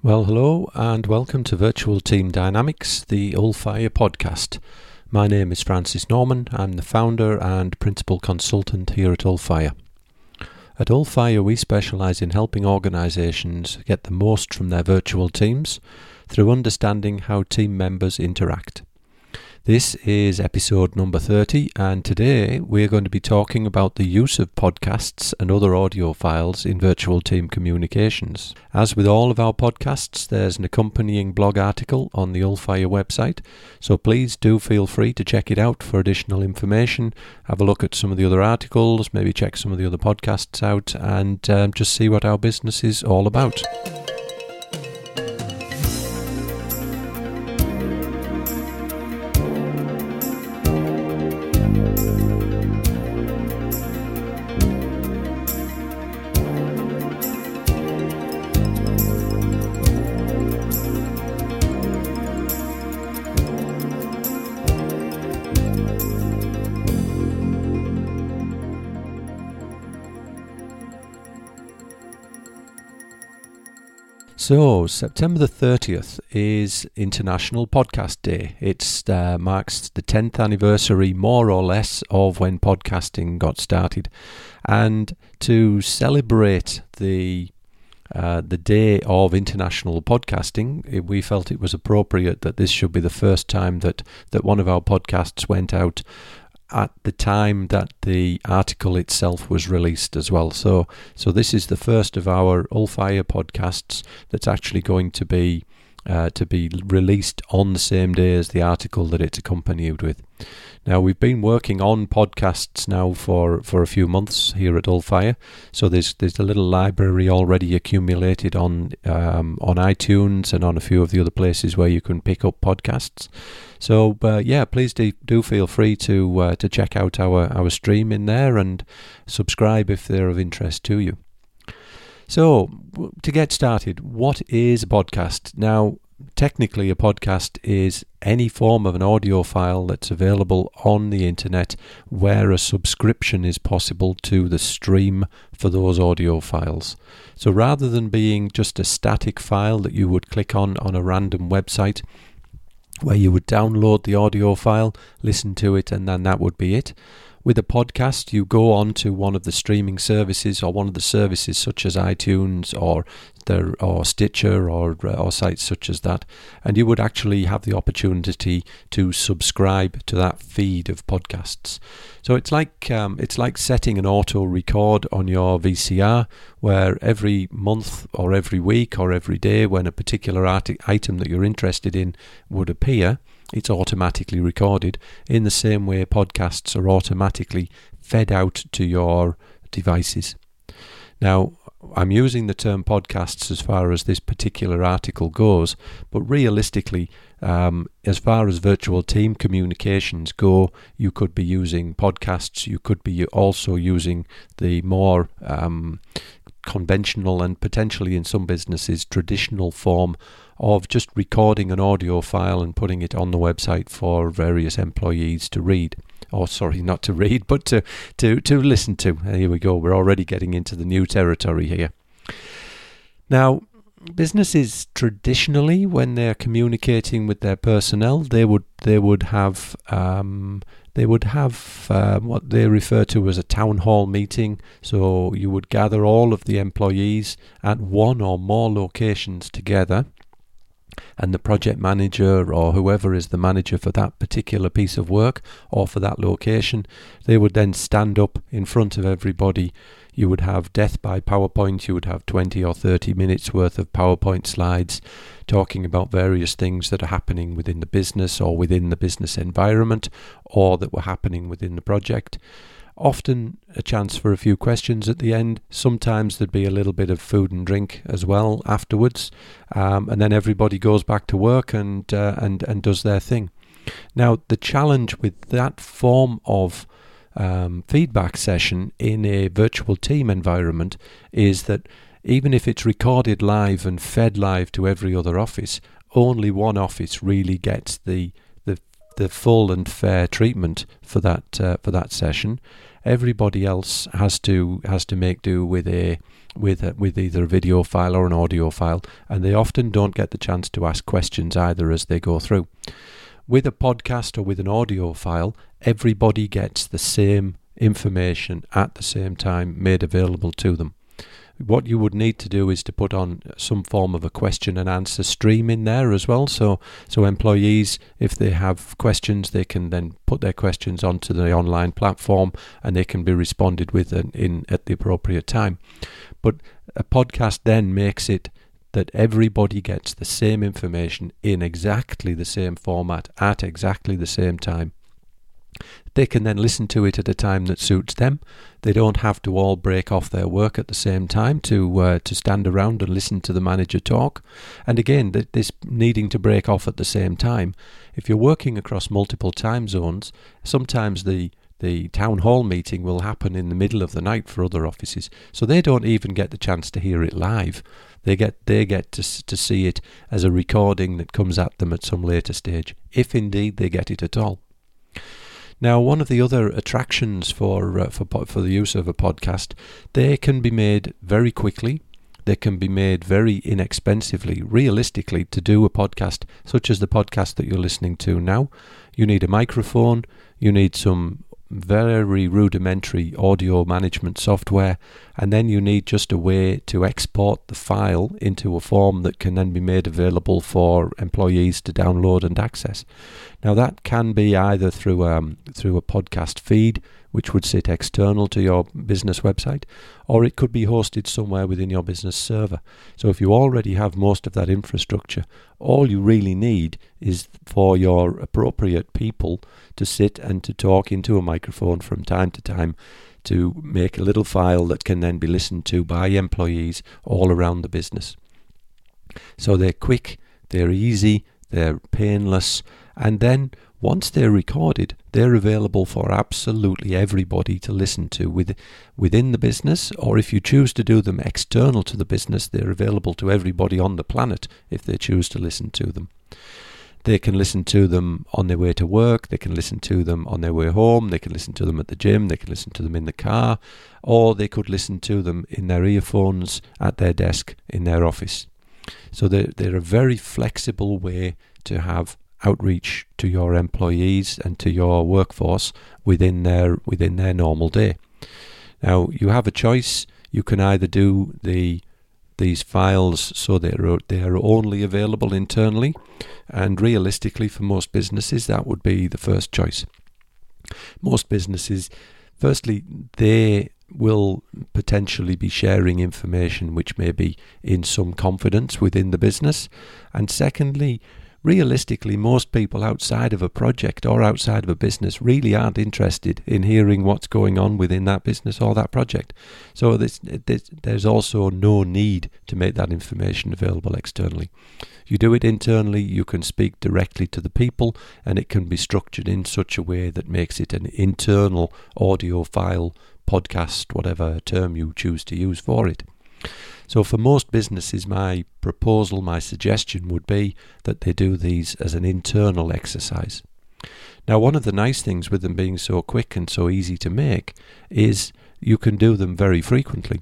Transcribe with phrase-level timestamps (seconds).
[0.00, 4.60] Well, hello and welcome to Virtual Team Dynamics, the All Ulfire podcast.
[5.10, 6.46] My name is Francis Norman.
[6.52, 9.72] I'm the founder and principal consultant here at All Ulfire.
[10.78, 15.80] At All Ulfire, we specialize in helping organizations get the most from their virtual teams
[16.28, 18.82] through understanding how team members interact.
[19.64, 24.38] This is episode number 30, and today we're going to be talking about the use
[24.38, 28.54] of podcasts and other audio files in virtual team communications.
[28.72, 33.40] As with all of our podcasts, there's an accompanying blog article on the Ulfire website,
[33.78, 37.12] so please do feel free to check it out for additional information.
[37.44, 39.98] Have a look at some of the other articles, maybe check some of the other
[39.98, 43.62] podcasts out, and um, just see what our business is all about.
[74.48, 78.56] So, September the 30th is International Podcast Day.
[78.60, 84.08] It uh, marks the 10th anniversary, more or less, of when podcasting got started.
[84.64, 87.50] And to celebrate the
[88.14, 93.00] uh, the day of international podcasting, we felt it was appropriate that this should be
[93.00, 96.02] the first time that, that one of our podcasts went out
[96.70, 100.50] at the time that the article itself was released as well.
[100.50, 105.64] So, so this is the first of our Ulfire podcasts that's actually going to be
[106.06, 110.22] uh, to be released on the same day as the article that it's accompanied with.
[110.86, 115.36] Now we've been working on podcasts now for, for a few months here at Ulfire,
[115.70, 120.80] so there's there's a little library already accumulated on um, on iTunes and on a
[120.80, 123.28] few of the other places where you can pick up podcasts.
[123.78, 127.68] So uh, yeah, please do, do feel free to uh, to check out our our
[127.70, 128.84] stream in there and
[129.26, 131.18] subscribe if they're of interest to you.
[132.30, 132.68] So,
[133.22, 135.56] to get started, what is a podcast?
[135.56, 135.96] Now,
[136.36, 141.74] technically, a podcast is any form of an audio file that's available on the internet
[142.10, 145.24] where a subscription is possible to the stream
[145.54, 146.96] for those audio files.
[147.34, 151.02] So, rather than being just a static file that you would click on on a
[151.02, 152.02] random website,
[153.00, 156.74] where you would download the audio file, listen to it, and then that would be
[156.74, 156.92] it
[157.44, 160.94] with a podcast, you go on to one of the streaming services or one of
[160.94, 163.04] the services such as iTunes or
[163.46, 166.24] the, or Stitcher or or sites such as that,
[166.62, 171.78] and you would actually have the opportunity to subscribe to that feed of podcasts.
[172.22, 176.26] So it's like um, it's like setting an auto record on your VCR,
[176.60, 181.44] where every month or every week or every day, when a particular item that you're
[181.44, 182.14] interested in
[182.50, 183.18] would appear
[183.52, 184.98] it's automatically recorded
[185.28, 187.70] in the same way podcasts are automatically
[188.00, 189.36] fed out to your
[189.70, 190.34] devices.
[191.20, 191.52] Now,
[191.96, 195.76] I'm using the term podcasts as far as this particular article goes,
[196.10, 197.10] but realistically,
[197.40, 202.66] um, as far as virtual team communications go, you could be using podcasts.
[202.66, 204.26] You could be also using
[204.58, 206.00] the more um,
[206.62, 210.16] conventional and potentially in some businesses traditional form
[210.60, 215.48] of just recording an audio file and putting it on the website for various employees
[215.50, 215.96] to read.
[216.32, 217.82] Or sorry, not to read, but to
[218.18, 219.14] to to listen to.
[219.16, 219.76] Here we go.
[219.76, 221.92] We're already getting into the new territory here.
[223.30, 223.62] Now,
[224.14, 230.62] businesses traditionally, when they're communicating with their personnel, they would they would have um,
[230.94, 234.60] they would have uh, what they refer to as a town hall meeting.
[234.82, 240.06] So you would gather all of the employees at one or more locations together
[241.16, 245.42] and the project manager or whoever is the manager for that particular piece of work
[245.70, 246.86] or for that location,
[247.24, 249.72] they would then stand up in front of everybody.
[250.14, 253.92] You would have death by PowerPoint, you would have 20 or 30 minutes worth of
[253.92, 255.00] PowerPoint slides
[255.46, 260.08] talking about various things that are happening within the business or within the business environment
[260.44, 262.38] or that were happening within the project
[262.98, 265.60] often a chance for a few questions at the end.
[265.70, 269.30] Sometimes there'd be a little bit of food and drink as well afterwards,
[269.74, 273.50] um, and then everybody goes back to work and uh, and and does their thing.
[274.14, 276.86] Now the challenge with that form of
[277.36, 280.96] um, feedback session in a virtual team environment
[281.32, 281.88] is that
[282.24, 285.80] even if it's recorded live and fed live to every other office,
[286.14, 288.32] only one office really gets the
[289.16, 292.60] the full and fair treatment for that uh, for that session
[293.04, 296.18] everybody else has to has to make do with a
[296.56, 300.14] with uh, with either a video file or an audio file, and they often don't
[300.14, 302.66] get the chance to ask questions either as they go through.
[303.46, 309.02] With a podcast or with an audio file, everybody gets the same information at the
[309.02, 310.94] same time made available to them.
[311.64, 314.78] What you would need to do is to put on some form of a question
[314.78, 316.46] and answer stream in there as well.
[316.46, 316.78] So,
[317.08, 321.92] so employees, if they have questions, they can then put their questions onto the online
[321.92, 322.52] platform,
[322.82, 325.78] and they can be responded with in, in at the appropriate time.
[326.42, 326.56] But
[326.94, 328.50] a podcast then makes it
[328.92, 334.58] that everybody gets the same information in exactly the same format at exactly the same
[334.58, 334.92] time.
[336.18, 338.40] They can then listen to it at a time that suits them.
[338.82, 342.18] They don't have to all break off their work at the same time to uh,
[342.24, 344.42] to stand around and listen to the manager talk.
[344.84, 347.72] And again, th- this needing to break off at the same time.
[348.16, 350.32] If you're working across multiple time zones,
[350.64, 354.64] sometimes the the town hall meeting will happen in the middle of the night for
[354.64, 357.80] other offices, so they don't even get the chance to hear it live.
[358.24, 360.00] They get they get to to see it
[360.32, 364.10] as a recording that comes at them at some later stage, if indeed they get
[364.10, 364.58] it at all.
[365.80, 369.74] Now, one of the other attractions for uh, for for the use of a podcast,
[370.12, 372.02] they can be made very quickly.
[372.44, 374.62] They can be made very inexpensively.
[374.62, 378.70] Realistically, to do a podcast such as the podcast that you're listening to now,
[379.16, 380.24] you need a microphone,
[380.58, 384.98] you need some very rudimentary audio management software,
[385.36, 389.38] and then you need just a way to export the file into a form that
[389.38, 393.04] can then be made available for employees to download and access.
[393.62, 398.46] Now that can be either through um, through a podcast feed, which would sit external
[398.48, 399.84] to your business website,
[400.26, 402.80] or it could be hosted somewhere within your business server.
[403.16, 405.44] So if you already have most of that infrastructure,
[405.78, 409.60] all you really need is for your appropriate people
[409.96, 412.96] to sit and to talk into a microphone from time to time
[413.44, 417.82] to make a little file that can then be listened to by employees all around
[417.82, 418.36] the business.
[419.56, 420.38] So they're quick,
[420.70, 422.82] they're easy, they're painless,
[423.16, 423.70] and then
[424.00, 428.76] once they're recorded, they're available for absolutely everybody to listen to with,
[429.16, 432.92] within the business, or if you choose to do them external to the business, they're
[432.92, 436.28] available to everybody on the planet if they choose to listen to them.
[437.24, 440.46] They can listen to them on their way to work, they can listen to them
[440.46, 442.92] on their way home, they can listen to them at the gym, they can listen
[442.92, 443.80] to them in the car,
[444.22, 448.68] or they could listen to them in their earphones at their desk in their office.
[449.32, 454.90] So they're, they're a very flexible way to have outreach to your employees and to
[454.90, 455.92] your workforce
[456.24, 458.16] within their within their normal day.
[459.02, 460.26] Now you have a choice.
[460.50, 462.00] You can either do the
[462.56, 466.14] these files so they're they are only available internally,
[466.68, 470.04] and realistically for most businesses that would be the first choice.
[471.22, 472.10] Most businesses,
[472.54, 473.04] firstly,
[473.36, 474.64] they will
[474.94, 479.88] potentially be sharing information which may be in some confidence within the business,
[480.32, 481.20] and secondly,
[481.62, 486.62] realistically, most people outside of a project or outside of a business really aren't interested
[486.66, 489.52] in hearing what's going on within that business or that project.
[489.94, 490.40] So there's,
[491.02, 494.70] there's also no need to make that information available externally.
[495.26, 498.16] You do it internally, you can speak directly to the people,
[498.46, 502.64] and it can be structured in such a way that makes it an internal audio
[502.64, 503.14] file,
[503.46, 506.22] podcast, whatever term you choose to use for it.
[507.06, 512.14] So, for most businesses, my proposal, my suggestion would be that they do these as
[512.14, 513.62] an internal exercise.
[514.46, 517.30] Now, one of the nice things with them being so quick and so easy to
[517.30, 517.74] make
[518.10, 520.40] is you can do them very frequently.